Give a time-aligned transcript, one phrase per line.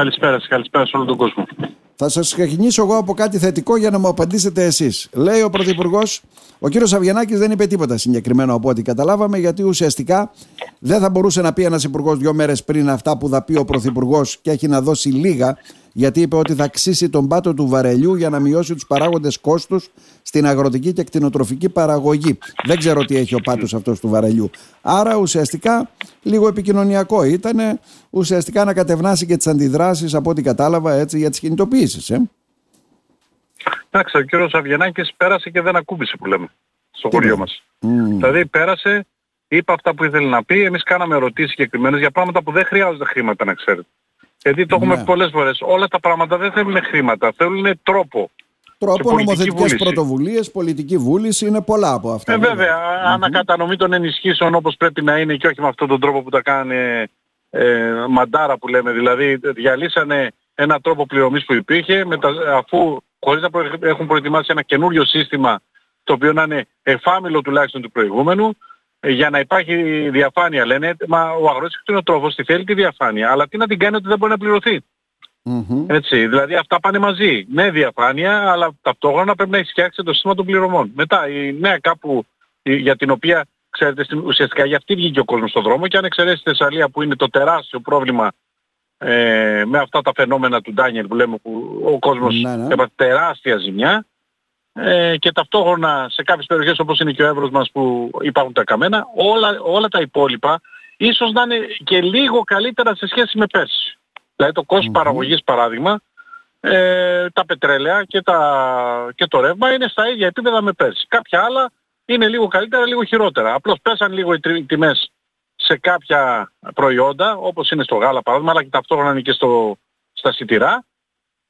[0.00, 1.46] Καλησπέρα σας, καλησπέρα σε όλο τον κόσμο.
[1.96, 5.08] Θα σας ξεκινήσω εγώ από κάτι θετικό για να μου απαντήσετε εσείς.
[5.12, 6.22] Λέει ο Πρωθυπουργός,
[6.58, 10.30] ο κύριος Αβγενάκης δεν είπε τίποτα συγκεκριμένο από ό,τι καταλάβαμε, γιατί ουσιαστικά
[10.78, 13.64] δεν θα μπορούσε να πει ένας υπουργός δύο μέρες πριν αυτά που θα πει ο
[13.64, 15.56] Πρωθυπουργός και έχει να δώσει λίγα
[15.92, 19.88] γιατί είπε ότι θα ξύσει τον πάτο του βαρελιού για να μειώσει τους παράγοντες κόστους
[20.22, 22.38] στην αγροτική και κτηνοτροφική παραγωγή.
[22.64, 24.50] Δεν ξέρω τι έχει ο πάτος αυτός του βαρελιού.
[24.82, 25.90] Άρα ουσιαστικά
[26.22, 27.80] λίγο επικοινωνιακό ήταν
[28.10, 32.10] ουσιαστικά να κατευνάσει και τις αντιδράσεις από ό,τι κατάλαβα έτσι για τις κινητοποιήσεις.
[32.10, 32.30] Ε.
[33.90, 36.48] Εντάξει, ο κύριος Αβγενάκης πέρασε και δεν ακούμπησε που λέμε
[36.90, 37.62] στο χωριό μας.
[37.80, 39.06] Δηλαδή πέρασε,
[39.48, 43.04] είπε αυτά που ήθελε να πει, εμείς κάναμε ερωτήσεις συγκεκριμένες για πράγματα που δεν χρειάζονται
[43.04, 43.88] χρήματα να ξέρετε.
[44.42, 45.04] Γιατί το έχουμε ναι.
[45.04, 45.58] πολλές φορές.
[45.62, 48.30] Όλα τα πράγματα δεν θέλουν χρήματα, θέλουν τρόπο.
[48.78, 52.32] Τρόπο, νομοθετικές πρωτοβουλίες, πολιτική βούληση, είναι πολλά από αυτά.
[52.32, 56.22] Ε, βέβαια, ανακατανομή των ενισχύσεων όπως πρέπει να είναι και όχι με αυτόν τον τρόπο
[56.22, 57.04] που τα κάνει
[57.50, 58.92] ε, μαντάρα που λέμε.
[58.92, 63.48] Δηλαδή διαλύσανε ένα τρόπο πληρωμής που υπήρχε μετα, αφού χωρίς να
[63.88, 65.60] έχουν προετοιμάσει ένα καινούριο σύστημα
[66.04, 68.54] το οποίο να είναι εφάμιλο τουλάχιστον του προηγούμενου ε,
[69.02, 69.74] για να υπάρχει
[70.10, 73.96] διαφάνεια λένε, μα ο αγρότης κτηνοτρόφος τη θέλει τη διαφάνεια, αλλά τι να την κάνει
[73.96, 74.80] ότι δεν μπορεί να πληρωθει
[75.86, 77.46] Έτσι, δηλαδή αυτά πάνε μαζί.
[77.52, 80.90] Ναι διαφάνεια, αλλά ταυτόχρονα πρέπει να έχει φτιάξει το σύστημα των πληρωμών.
[80.94, 82.24] Μετά η νέα κάπου
[82.62, 86.36] για την οποία, ξέρετε, ουσιαστικά για αυτή βγήκε ο κόσμος στον δρόμο και αν εξαιρέσει
[86.36, 88.32] τη Θεσσαλία που είναι το τεράστιο πρόβλημα
[88.98, 92.74] ε, με αυτά τα φαινόμενα του Ντάνιελ που λέμε που ο κόσμος ναι, ναι.
[92.94, 94.06] τεράστια ζημιά,
[94.72, 98.64] ε, και ταυτόχρονα σε κάποιες περιοχές όπως είναι και ο Εύρος μας που υπάρχουν τα
[98.64, 100.60] καμένα, όλα, όλα τα υπόλοιπα
[100.96, 103.98] ίσως να είναι και λίγο καλύτερα σε σχέση με πέρσι.
[104.36, 106.00] Δηλαδή το κοστος παραγωγής παράδειγμα,
[106.60, 111.06] ε, τα πετρέλαια και, τα, και το ρεύμα είναι στα ίδια επίπεδα με πέρσι.
[111.08, 111.70] Κάποια άλλα
[112.04, 113.54] είναι λίγο καλύτερα, λίγο χειρότερα.
[113.54, 115.12] Απλώς πέσαν λίγο οι τιμές
[115.54, 119.76] σε κάποια προϊόντα, όπως είναι στο γάλα παράδειγμα, αλλά και ταυτόχρονα είναι και στο,
[120.12, 120.84] στα σιτηρά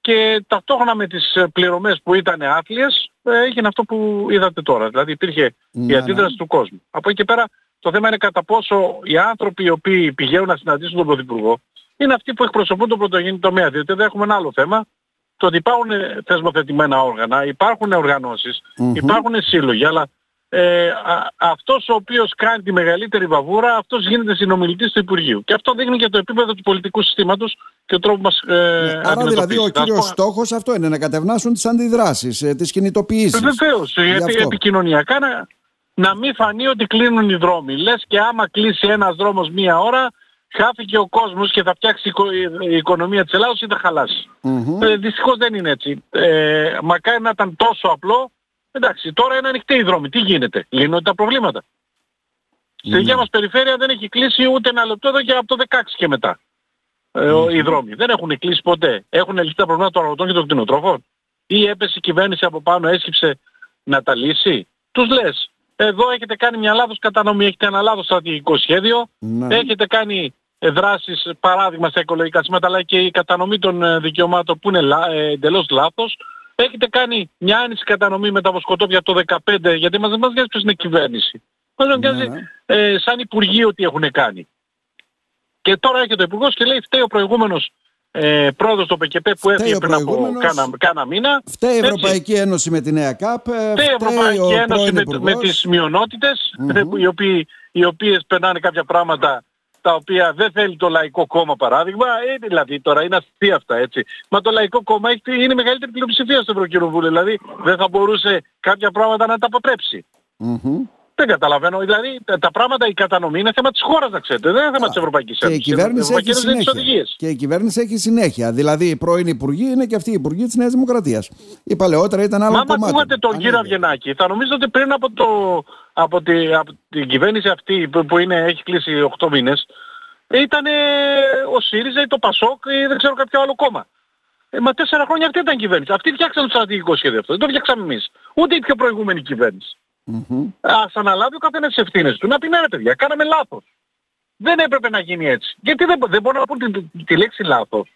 [0.00, 4.88] και ταυτόχρονα με τις ε, πληρωμές που ήταν άθλιες ε, έγινε αυτό που είδατε τώρα.
[4.88, 6.36] Δηλαδή υπήρχε ναι, η αντίδραση ναι.
[6.36, 6.82] του κόσμου.
[6.90, 7.44] Από εκεί και πέρα
[7.78, 11.60] το θέμα είναι κατά πόσο οι άνθρωποι οι οποίοι πηγαίνουν να συναντήσουν τον Πρωθυπουργό
[11.96, 13.70] είναι αυτοί που εκπροσωπούν τον πρωτογενή τομέα.
[13.70, 14.84] Διότι δεν έχουμε ένα άλλο θέμα.
[15.36, 15.90] Το ότι υπάρχουν
[16.24, 17.92] θεσμοθετημένα όργανα, υπάρχουν
[18.94, 20.06] υπάρχουν σύλλογοι, αλλά
[20.52, 25.42] ε, α, αυτός ο οποίος κάνει τη μεγαλύτερη βαβούρα, αυτός γίνεται συνομιλητής του Υπουργείου.
[25.44, 27.56] Και αυτό δείχνει και το επίπεδο του πολιτικού συστήματος
[27.86, 31.52] και ο τρόπος μας ε, ναι, Άρα δηλαδή ο κύριος στόχος αυτό είναι, να κατευνάσουν
[31.52, 33.40] τις αντιδράσεις, ε, τις κινητοποιήσεις.
[33.40, 35.46] Βεβαίως, γιατί επικοινωνιακά να,
[35.94, 37.76] να μην φανεί ότι κλείνουν οι δρόμοι.
[37.76, 40.08] Λες και άμα κλείσει ένας δρόμος μία ώρα,
[40.48, 42.12] χάθηκε ο κόσμος και θα φτιάξει
[42.70, 44.28] η οικονομία της Ελλάδος ή θα χαλάσει.
[44.42, 44.82] Mm-hmm.
[44.82, 46.04] Ε, δυστυχώς δεν είναι έτσι.
[46.10, 48.30] Ε, μακάρι να ήταν τόσο απλό
[48.72, 50.08] Εντάξει, τώρα είναι ανοιχτή η δρόμη.
[50.08, 51.64] Τι γίνεται; Λύνονται τα προβλήματα.
[52.76, 55.76] Στη δικιά μας περιφέρεια δεν έχει κλείσει ούτε ένα λεπτό εδώ και από το 16
[55.96, 56.40] και μετά.
[57.12, 57.94] Ε, οι δρόμοι.
[57.94, 59.04] Δεν έχουν κλείσει ποτέ.
[59.08, 61.04] Έχουν λυθεί τα προβλήματα των αγροτών και των κτηνοτρόφων.
[61.46, 63.38] Ή έπεσε η κυβέρνηση από πάνω, έσκυψε
[63.82, 64.66] να τα λύσει.
[64.92, 69.56] Τους λες, εδώ έχετε κάνει μια λάθος κατανομή, έχετε ένα λάθος στρατηγικό σχέδιο, ναι.
[69.56, 74.58] έχετε κάνει ε, δράσεις παράδειγμα στα οικολογικά σήματα αλλά και η κατανομή των ε, δικαιωμάτων
[74.58, 74.80] που είναι
[75.32, 76.16] εντελώς λάθος
[76.62, 80.32] έχετε κάνει μια άνηση κατανομή με τα βοσκοτόπια από το 2015, γιατί μας δεν μας
[80.32, 81.42] νοιάζει ποιος είναι κυβέρνηση.
[81.74, 82.40] Μας ναι, νοιάζει ναι.
[82.66, 84.48] ε, σαν Υπουργείο τι έχουν κάνει.
[85.60, 87.70] Και τώρα έρχεται ο Υπουργός και λέει φταίει ο προηγούμενος
[88.10, 91.42] ε, πρόεδρος του ΠΚΠ που έφυγε πριν από κάνα, κάνα μήνα.
[91.46, 93.48] Φταίει η Ευρωπαϊκή Ένωση με τη νέα ΚΑΠ.
[93.48, 96.98] Ε, φταίει η Ευρωπαϊκή Ένωση με, με τις μειονότητες, mm-hmm.
[97.00, 99.44] οι, οποίοι, οι οποίες περνάνε κάποια πράγματα
[99.80, 104.04] τα οποία δεν θέλει το Λαϊκό Κόμμα παράδειγμα, ε, δηλαδή τώρα είναι αστεία αυτά έτσι.
[104.28, 108.90] Μα το Λαϊκό Κόμμα έχει, είναι μεγαλύτερη πλειοψηφία στο Ευρωκοινοβούλιο, δηλαδή δεν θα μπορούσε κάποια
[108.90, 110.06] πράγματα να τα αποτρέψει.
[111.20, 111.78] Δεν καταλαβαίνω.
[111.78, 114.52] Δηλαδή τα πράγματα, η κατανομή είναι θέμα της χώρας να ξέρετε.
[114.52, 115.62] Δεν είναι θέμα της Ευρωπαϊκής Ένωσης.
[115.62, 117.06] Και η κυβέρνηση, έχει συνέχεια.
[117.16, 118.52] και η κυβέρνηση έχει συνέχεια.
[118.52, 121.30] Δηλαδή οι πρώην υπουργοί είναι και αυτοί οι υπουργοί της Νέας Δημοκρατίας.
[121.64, 122.80] Η παλαιότερα ήταν άλλο Μα κομμάτι.
[122.80, 124.14] Μα ακούγατε τον κύριο Αυγενάκη.
[124.14, 125.26] Θα νομίζω ότι πριν από, το,
[125.92, 129.66] από, τη, από την κυβέρνηση αυτή που είναι, έχει κλείσει 8 μήνες
[130.34, 130.64] ήταν
[131.56, 133.86] ο ΣΥΡΙΖΑ ή το ΠΑΣΟΚ ή δεν ξέρω κάποιο άλλο κόμμα.
[134.50, 135.92] Ε, μα τέσσερα χρόνια αυτή ήταν η κυβέρνηση.
[135.92, 137.32] Αυτοί φτιάξαν το στρατηγικό σχέδιο αυτό.
[137.32, 138.10] Δεν το φτιάξαμε εμείς.
[138.34, 139.76] Ούτε η πιο προηγούμενη κυβέρνηση.
[140.12, 140.46] Mm-hmm.
[140.60, 142.26] Ας αναλάβει ο καθένας τις ευθύνες του.
[142.26, 143.64] Να πει ναι ρε παιδιά, κάναμε λάθος.
[144.36, 145.56] Δεν έπρεπε να γίνει έτσι.
[145.60, 147.92] Γιατί δεν, δεν μπορώ να πω τη, τη, λέξη λάθος.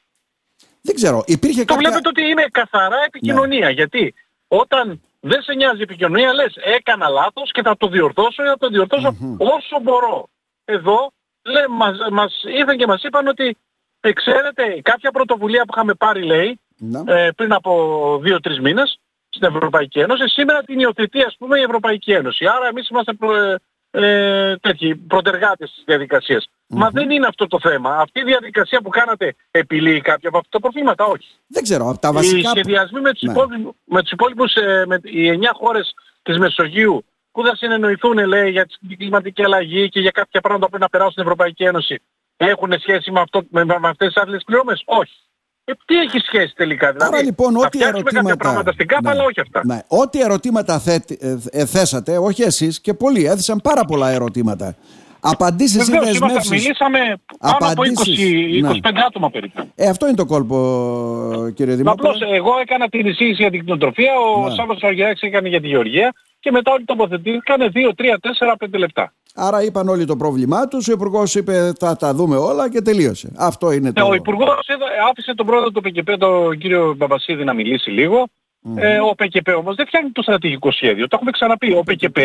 [0.81, 1.23] Δεν ξέρω.
[1.27, 1.89] Υπήρχε το κάποια...
[1.89, 3.67] βλέπετε ότι είναι καθαρά επικοινωνία.
[3.67, 3.73] Ναι.
[3.73, 4.15] Γιατί
[4.49, 8.59] όταν δεν σε νοιάζει η επικοινωνία λες έκανα λάθος και θα το διορθώσω ή θα
[8.59, 9.37] το διορθωσω mm-hmm.
[9.39, 10.29] όσο μπορώ.
[10.65, 11.13] Εδώ
[11.43, 13.57] λέ, μας, μας ήρθαν και μας είπαν ότι
[14.01, 17.01] ε, ξέρετε κάποια πρωτοβουλία που είχαμε πάρει λέει ναι.
[17.07, 18.99] ε, πριν από δύο-τρεις μήνες
[19.35, 20.29] στην Ευρωπαϊκή Ένωση.
[20.29, 22.47] Σήμερα την υιοθετεί ας πούμε η Ευρωπαϊκή Ένωση.
[22.47, 23.57] Άρα εμείς είμαστε προ,
[23.97, 26.49] ε, τέτοιοι προτεργάτες της διαδικασίας.
[26.67, 27.97] Μα δεν είναι αυτό το θέμα.
[27.97, 31.29] Αυτή η διαδικασία που κάνατε επιλύει κάποια από αυτά τα προβλήματα, όχι.
[31.47, 32.39] Δεν ξέρω, από τα βασικά...
[32.39, 33.33] Οι σχεδιασμοί με τους, ναι.
[33.33, 38.51] υπόλοιπους, με τους υπόλοιπους, ε, με οι εννιά χώρες της Μεσογείου που θα συνεννοηθούν, λέει,
[38.51, 42.03] για την κλιματική αλλαγή και για κάποια πράγματα που πρέπει να περάσουν στην Ευρωπαϊκή Ένωση,
[42.37, 45.17] έχουν σχέση με, αυτό, με, με αυτές τις άλλες πληρώμες; Όχι.
[45.67, 47.15] Ε, τι έχει σχέση τελικά, δηλαδή.
[47.15, 48.21] Άρα λοιπόν, ό,τι ερωτήματα.
[48.21, 49.61] κάποια πράγματα στην ΚΑΠ, ναι, αλλά όχι αυτά.
[49.65, 49.81] Ναι.
[49.89, 54.75] Ό,τι ερωτήματα θε, ε, ε, θέσατε, όχι εσείς και πολλοί έθεσαν πάρα πολλά ερωτήματα.
[55.27, 56.49] Απαντήσεις ή δεσμεύσει.
[56.51, 56.99] Μιλήσαμε
[57.39, 59.01] πάνω Απαντήσεις, από 20-25 ναι.
[59.07, 59.73] άτομα περίπου.
[59.75, 60.57] Ε, αυτό είναι το κόλπο,
[61.55, 62.07] κύριε Δημήτρη.
[62.09, 64.55] Απλώς εγώ έκανα την εισήγηση για την κτηνοτροφία, ο ναι.
[64.55, 68.17] Σάββατος Αργιάκη έκανε για τη Γεωργία και μετά όλοι τοποθετήθηκαν 2, 3,
[68.49, 69.13] 4, 5 λεπτά.
[69.35, 73.33] Άρα είπαν όλοι το πρόβλημά τους, ο Υπουργός είπε θα τα δούμε όλα και τελείωσε.
[73.37, 74.05] Αυτό είναι το.
[74.05, 74.67] Ε, ο Υπουργός
[75.11, 78.27] άφησε τον πρόεδρο του ΠΚΠ, τον κύριο Μπαμπασίδη, να μιλήσει λίγο.
[78.69, 78.77] Mm.
[78.77, 81.09] Ε, ο ΠΚΠ όμως δεν φτιάχνει το στρατηγικό σχέδιο.
[81.09, 81.73] Το έχουμε ξαναπεί.
[81.73, 82.19] Ο ΠΚΠ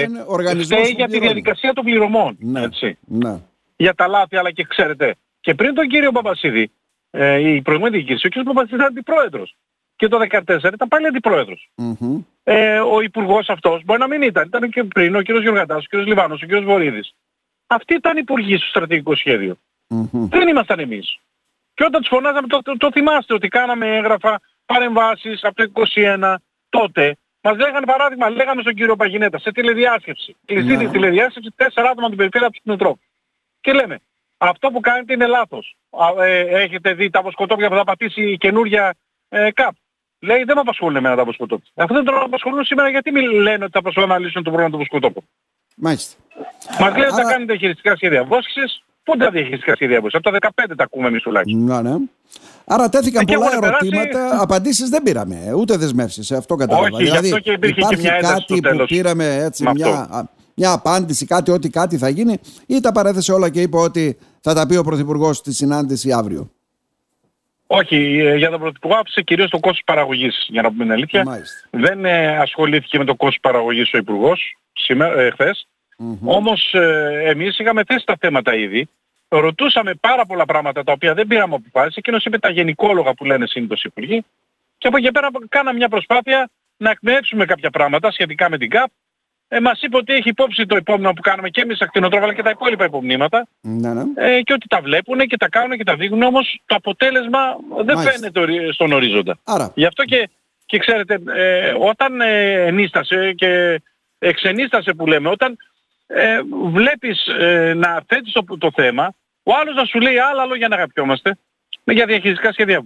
[0.61, 2.37] φταίει για τη διαδικασία των πληρωμών.
[2.39, 2.61] Ναι.
[2.61, 2.97] Έτσι.
[3.05, 3.39] Ναι.
[3.75, 5.15] Για τα λάθη, αλλά και ξέρετε.
[5.39, 6.71] Και πριν τον κύριο Μπαμπασίδη,
[7.09, 9.55] ε, η προηγούμενη διοίκηση, ο κύριος Μπαμπασίδης ήταν αντιπρόεδρος.
[9.95, 11.69] Και το 2014 ήταν πάλι αντιπρόεδρος.
[11.77, 12.23] Mm-hmm.
[12.43, 14.47] Ε, ο υπουργός αυτός μπορεί να μην ήταν.
[14.47, 17.13] Ήταν και πριν ο κύριος Γιωργαντάς, ο κύριος Λιβάνος, ο κύριος Βορύδης.
[17.67, 19.57] Αυτοί ήταν υπουργοί στο στρατηγικό σχέδιο.
[19.89, 20.27] Mm-hmm.
[20.29, 21.19] Δεν ήμασταν εμείς.
[21.73, 24.41] Και όταν τους φωνάζαμε, το, το, το θυμάστε ότι κάναμε έγγραφα,
[24.73, 26.35] παρεμβάσεις από το 2021,
[26.69, 30.35] τότε μας λέγανε παράδειγμα, λέγαμε στον κύριο Παγινέτα σε τηλεδιάσκεψη.
[30.45, 30.89] Κλειστή ναι.
[30.89, 33.05] τηλεδιάσκεψη, τέσσερα άτομα την περιφέρεια από την Οτρόπη.
[33.61, 33.99] Και λέμε,
[34.37, 35.75] αυτό που κάνετε είναι λάθος.
[36.19, 38.95] Ε, έχετε δει τα αποσκοτόπια που θα πατήσει η καινούργια
[39.29, 39.75] ε, ΚΑΠ.
[40.19, 41.71] Λέει δεν με απασχολούν εμένα τα αποσκοτόπια.
[41.75, 44.69] Αυτό δεν τον απασχολούν σήμερα γιατί μην λένε ότι θα απασχολούν να λύσουν το πρόβλημα
[44.69, 45.23] του αποσκοτόπου.
[45.75, 46.21] Μάλιστα.
[46.79, 48.83] Μας λένε ότι θα κάνετε χειριστικά σχέδια βόσκησης.
[49.09, 51.63] Πότε τα διαχειριστικά σχέδια Από τα 15 τα ακούμε εμείς τουλάχιστον.
[51.63, 51.95] Ναι, ναι.
[52.65, 54.37] Άρα τέθηκαν πολλά ερωτήματα, περάσει...
[54.39, 56.87] απαντήσεις δεν πήραμε, ούτε δεσμεύσεις, αυτό κατάλαβα.
[56.91, 61.25] Όχι, δηλαδή, γι' αυτό και υπήρχε και μια κάτι που πήραμε έτσι, μια, μια απάντηση,
[61.25, 64.75] κάτι ότι κάτι θα γίνει ή τα παρέθεσε όλα και είπε ότι θα τα πει
[64.75, 66.51] ο Πρωθυπουργός στη συνάντηση αύριο.
[67.67, 71.23] Όχι, ε, για τον Πρωθυπουργό άφησε κυρίως το κόστος παραγωγής, για να πούμε την αλήθεια.
[71.23, 71.67] Μάλιστα.
[71.69, 75.67] Δεν ε, ασχολήθηκε με το κόστος παραγωγής ο Υπουργός σήμερα, ε, χθες.
[75.99, 76.17] Mm-hmm.
[76.25, 78.89] Όμως ε, εμείς είχαμε θέσει τα θέματα ήδη
[79.29, 81.95] ρωτούσαμε πάρα πολλά πράγματα τα οποία δεν πήραμε αποφάσεις.
[81.95, 84.25] Εκείνος είπε τα γενικόλογα που λένε συνήθως οι υπουργοί.
[84.77, 88.89] Και από εκεί πέρα κάναμε μια προσπάθεια να εκμεύσουμε κάποια πράγματα σχετικά με την ΚΑΠ.
[89.47, 92.41] Ε, μας είπε ότι έχει υπόψη το επόμενο που κάνουμε και εμείς ακτινοτρόφα αλλά και
[92.41, 93.47] τα υπόλοιπα υπομνήματα.
[93.61, 94.03] Ναι, ναι.
[94.15, 97.39] Ε, και ότι τα βλέπουν και τα κάνουν και τα δείχνουν όμως το αποτέλεσμα
[97.83, 98.11] δεν Μάλιστα.
[98.11, 99.37] φαίνεται στον ορίζοντα.
[99.43, 99.71] Άρα.
[99.75, 100.29] Γι' αυτό και,
[100.65, 103.81] και ξέρετε ε, όταν ε, ενίστασε και
[104.19, 105.57] εξενίστασε που λέμε, όταν
[106.11, 106.39] ε,
[106.71, 109.13] βλέπεις ε, να θέτεις το, το θέμα
[109.43, 111.37] ο άλλος να σου λέει άλλα λόγια να αγαπιόμαστε.
[111.83, 112.81] Για διαχειριστικά σχέδια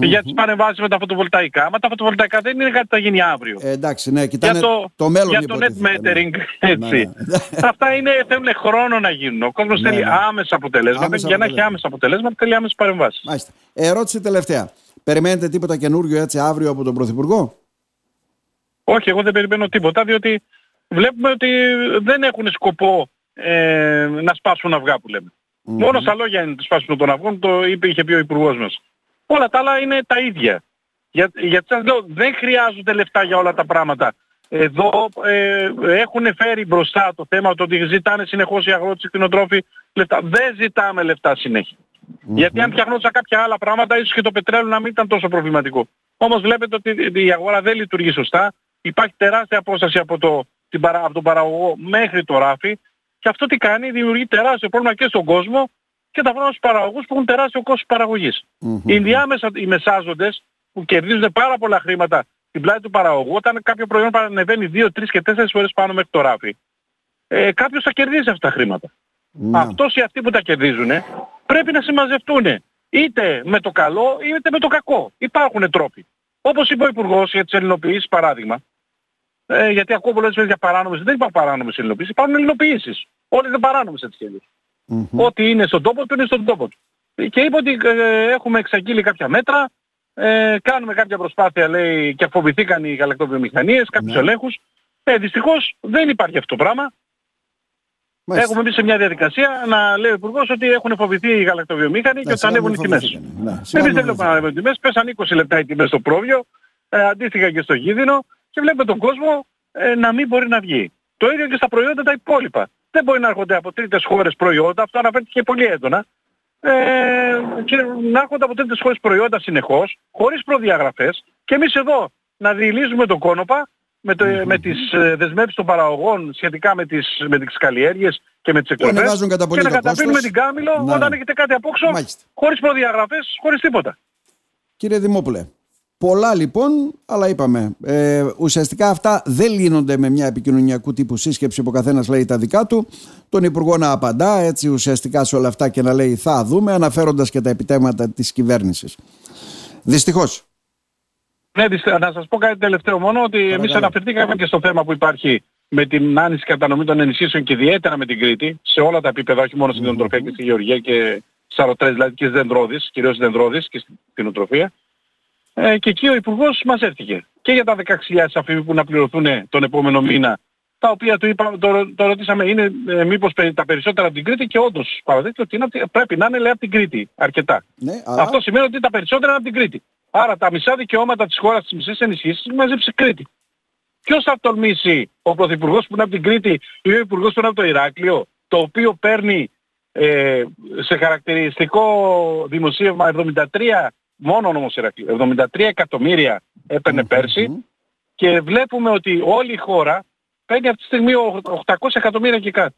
[0.00, 1.70] για τις παρεμβάσεις με τα φωτοβολταϊκά.
[1.70, 3.58] Μα τα φωτοβολταϊκά δεν είναι κάτι που θα γίνει αύριο.
[3.62, 5.94] Ε, εντάξει, ναι, κοιτάνε για το, το μέλλον Για το net ναι.
[5.94, 6.96] metering, έτσι.
[6.96, 7.38] Ναι, ναι.
[7.70, 9.42] Αυτά είναι, θέλουν χρόνο να γίνουν.
[9.42, 11.06] Ο κόσμος θέλει άμεσα αποτελέσματα.
[11.06, 13.22] Άμεσα για να έχει άμεσα αποτελέσματα θέλει άμεσες παρεμβάσεις.
[13.24, 13.52] Μάλιστα.
[13.72, 14.70] Ερώτηση τελευταία.
[15.04, 17.58] Περιμένετε τίποτα καινούριο έτσι αύριο από τον Πρωθυπουργό;
[18.84, 20.42] Όχι, εγώ δεν περιμένω τίποτα, διότι
[20.88, 21.48] βλέπουμε ότι
[22.02, 25.32] δεν έχουν σκοπό ε, να σπάσουν αυγά που λέμε.
[25.32, 25.72] Mm-hmm.
[25.72, 28.80] Μόνο στα λόγια είναι το σπάσιμο των αυγών, το είπε, είχε πει ο Υπουργός μας.
[29.26, 30.62] Όλα τα άλλα είναι τα ίδια.
[31.10, 34.14] Για, γιατί σας λέω, δεν χρειάζονται λεφτά για όλα τα πράγματα.
[34.48, 39.64] Εδώ ε, έχουν φέρει μπροστά το θέμα το ότι ζητάνε συνεχώς οι αγρότες οι κτηνοτρόφοι
[39.92, 40.20] λεφτά.
[40.22, 41.76] Δεν ζητάμε λεφτά συνέχεια.
[41.78, 42.34] Mm-hmm.
[42.34, 45.88] Γιατί αν φτιαχνόντουσαν κάποια άλλα πράγματα, ίσως και το πετρέλαιο να μην ήταν τόσο προβληματικό.
[46.16, 48.52] Όμως βλέπετε ότι η αγορά δεν λειτουργεί σωστά.
[48.80, 50.44] Υπάρχει τεράστια απόσταση από, το,
[50.82, 52.78] από τον παραγωγό μέχρι το ράφι
[53.18, 55.70] και αυτό τι κάνει, δημιουργεί τεράστιο πρόβλημα και στον κόσμο
[56.10, 58.44] και τα στους παραγωγούς που έχουν τεράστιο κόστος παραγωγής.
[58.60, 58.80] Mm-hmm.
[58.84, 63.86] Οι διάμεσα, οι μεσάζοντες που κερδίζουν πάρα πολλά χρήματα στην πλάτη του παραγωγού, όταν κάποιο
[63.86, 66.56] προϊόν παρανεβαίνει 2, 3 και 4 φορές πάνω μέχρι το ράφι,
[67.26, 68.92] ε, κάποιος θα κερδίσει αυτά τα χρήματα.
[69.42, 69.50] Mm.
[69.52, 70.90] Αυτός ή αυτοί που τα κερδίζουν
[71.46, 75.12] πρέπει να συμμαζευτούν είτε με το καλό είτε με το κακό.
[75.18, 76.06] Υπάρχουν τρόποι.
[76.40, 78.58] Όπως είπε ο Υπουργός για τις ελληνοποιήσεις παράδειγμα,
[79.46, 83.06] ε, γιατί ακούω πολλές φορές για παράνομες, δεν υπάρχουν παράνομες ελληνοποιήσεις, υπάρχουν ελληνοποιήσεις.
[83.28, 84.30] Όλες δεν παράνομες έτσι και
[84.88, 86.78] mm Ό,τι είναι στον τόπο του είναι στον τόπο του.
[87.30, 89.70] Και είπε ότι ε, έχουμε εξαγγείλει κάποια μέτρα,
[90.14, 94.20] ε, κάνουμε κάποια προσπάθεια λέει και φοβηθήκαν οι γαλακτοβιομηχανίες, κάποιους ναι.
[94.20, 94.60] ελέγχους.
[95.02, 96.92] Ε, δυστυχώς δεν υπάρχει αυτό το πράγμα.
[98.24, 98.50] Μάλιστα.
[98.50, 102.32] Έχουμε μπει σε μια διαδικασία να λέει ο Υπουργός ότι έχουν φοβηθεί οι γαλακτοβιομήχανοι και
[102.32, 103.20] ότι ανέβουν οι τιμές.
[103.38, 106.44] Ναι, Εμείς δεν βλέπουμε να ανέβουν οι τιμές, πέσαν 20 λεπτά οι τιμές στο πρόβιο,
[106.88, 108.24] ε, αντίστοιχα και στο γίδινο
[108.56, 110.92] και βλέπουμε τον κόσμο ε, να μην μπορεί να βγει.
[111.16, 112.68] Το ίδιο και στα προϊόντα τα υπόλοιπα.
[112.90, 116.06] Δεν μπορεί να έρχονται από τρίτες χώρες προϊόντα, αυτό αναφέρθηκε πολύ έντονα,
[116.60, 116.72] ε,
[117.64, 117.76] και
[118.12, 123.18] να έρχονται από τρίτες χώρες προϊόντα συνεχώς, χωρίς προδιαγραφές και εμείς εδώ να διηλίζουμε τον
[123.18, 123.68] κόνοπα,
[124.00, 128.52] με, το, με τις ε, δεσμεύσεις των παραγωγών σχετικά με τις, με τις καλλιέργειες και
[128.52, 130.94] με τις εκπομπές και να καταπίνουμε την Κάμιλο να.
[130.94, 131.86] όταν έχετε κάτι απόξω
[132.34, 133.98] χωρίς προδιαγραφές, χωρίς τίποτα.
[134.76, 135.46] Κύριε Δημόπουλε,
[135.98, 141.68] πολλά λοιπόν, αλλά είπαμε, ε, ουσιαστικά αυτά δεν λύνονται με μια επικοινωνιακού τύπου σύσκεψη που
[141.68, 142.86] ο καθένας λέει τα δικά του.
[143.28, 147.30] Τον Υπουργό να απαντά έτσι ουσιαστικά σε όλα αυτά και να λέει θα δούμε, αναφέροντας
[147.30, 148.96] και τα επιτέματα της κυβέρνησης.
[149.82, 150.42] Δυστυχώς.
[151.58, 151.66] Ναι,
[151.98, 153.62] να σας πω κάτι τελευταίο μόνο ότι Παρακαλώ.
[153.62, 157.96] εμείς αναφερθήκαμε και στο θέμα που υπάρχει με την άνηση κατανομή των ενισχύσεων και ιδιαίτερα
[157.96, 160.08] με την Κρήτη σε όλα τα επίπεδα, όχι μόνο στην mm-hmm.
[160.08, 164.26] και στη Γεωργία και στις αρωτρές, δηλαδή και στις δεντρόδεις, κυρίως στις δεντρόδεις και στην
[164.26, 164.72] οτροφία.
[165.58, 167.26] Ε, και εκεί ο Υπουργός μαζεύτηκε.
[167.42, 167.76] Και για τα
[168.08, 170.38] 16.000 αφήμοι που να πληρωθούν τον επόμενο μήνα,
[170.78, 174.46] τα οποία του είπα, το, το ρωτήσαμε είναι ε, μήπως τα περισσότερα από την Κρήτη
[174.46, 177.64] και όντως παραδείχθηκε ότι είναι, πρέπει να είναι λέει από την Κρήτη αρκετά.
[177.74, 178.22] Ναι, αλλά...
[178.22, 179.82] Αυτό σημαίνει ότι τα περισσότερα είναι από την Κρήτη.
[180.10, 183.26] Άρα τα μισά δικαιώματα της χώρας της μισής ενισχύσεις μαζέψει Κρήτη.
[184.02, 187.48] Ποιος θα τολμήσει ο Πρωθυπουργός που είναι από την Κρήτη ή ο Υπουργός που είναι
[187.48, 189.50] από το Ηράκλειο, το οποίο παίρνει
[189.92, 190.42] ε,
[190.78, 197.64] σε χαρακτηριστικό δημοσίευμα 73, μόνο όμως Ηράκλειο, 73 εκατομμύρια έπαιρνε πέρσι
[198.14, 200.04] και βλέπουμε ότι όλη η χώρα
[200.46, 201.12] παίρνει αυτή τη στιγμή
[201.64, 202.74] 800 εκατομμύρια και κάτι.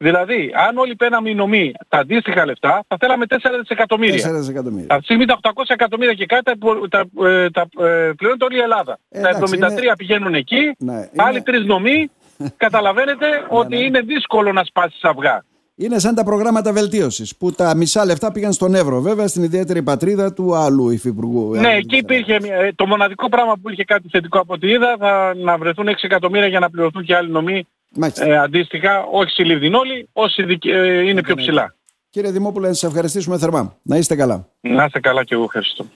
[0.00, 4.30] Δηλαδή, αν όλοι παίρναμε οι νομοί τα αντίστοιχα λεφτά, θα θέλαμε 4 δισεκατομμύρια.
[4.30, 4.86] 4 δισεκατομμύρια.
[4.90, 6.56] Αυτή τη στιγμή τα 800 εκατομμύρια και κάτι τα,
[6.88, 7.06] τα,
[7.52, 8.98] τα ε, πληρώνει όλη η Ελλάδα.
[9.08, 9.96] Ε, τα 73 είναι...
[9.96, 11.08] πηγαίνουν εκεί, ναι, είναι...
[11.14, 12.10] άλλοι τρεις νομοί.
[12.56, 13.84] Καταλαβαίνετε ναι, ότι ναι.
[13.84, 15.44] είναι δύσκολο να σπάσεις αυγά.
[15.80, 19.82] Είναι σαν τα προγράμματα βελτίωσης που τα μισά λεφτά πήγαν στον Εύρο, βέβαια στην ιδιαίτερη
[19.82, 21.54] πατρίδα του άλλου υφυπουργού.
[21.54, 25.34] Ναι, εκεί υπήρχε ε, το μοναδικό πράγμα που είχε κάτι θετικό από ό,τι είδα θα
[25.36, 27.66] να βρεθούν 6 εκατομμύρια για να πληρωθούν και άλλοι νομοί
[28.14, 31.74] ε, αντίστοιχα, όχι σε Λιβδινόλη, όσοι ε, είναι πιο ψηλά.
[32.10, 33.76] Κύριε Δημόπουλε, να σας ευχαριστήσουμε θερμά.
[33.82, 34.48] Να είστε καλά.
[34.60, 35.86] Να είστε καλά και εγώ ευχαριστώ.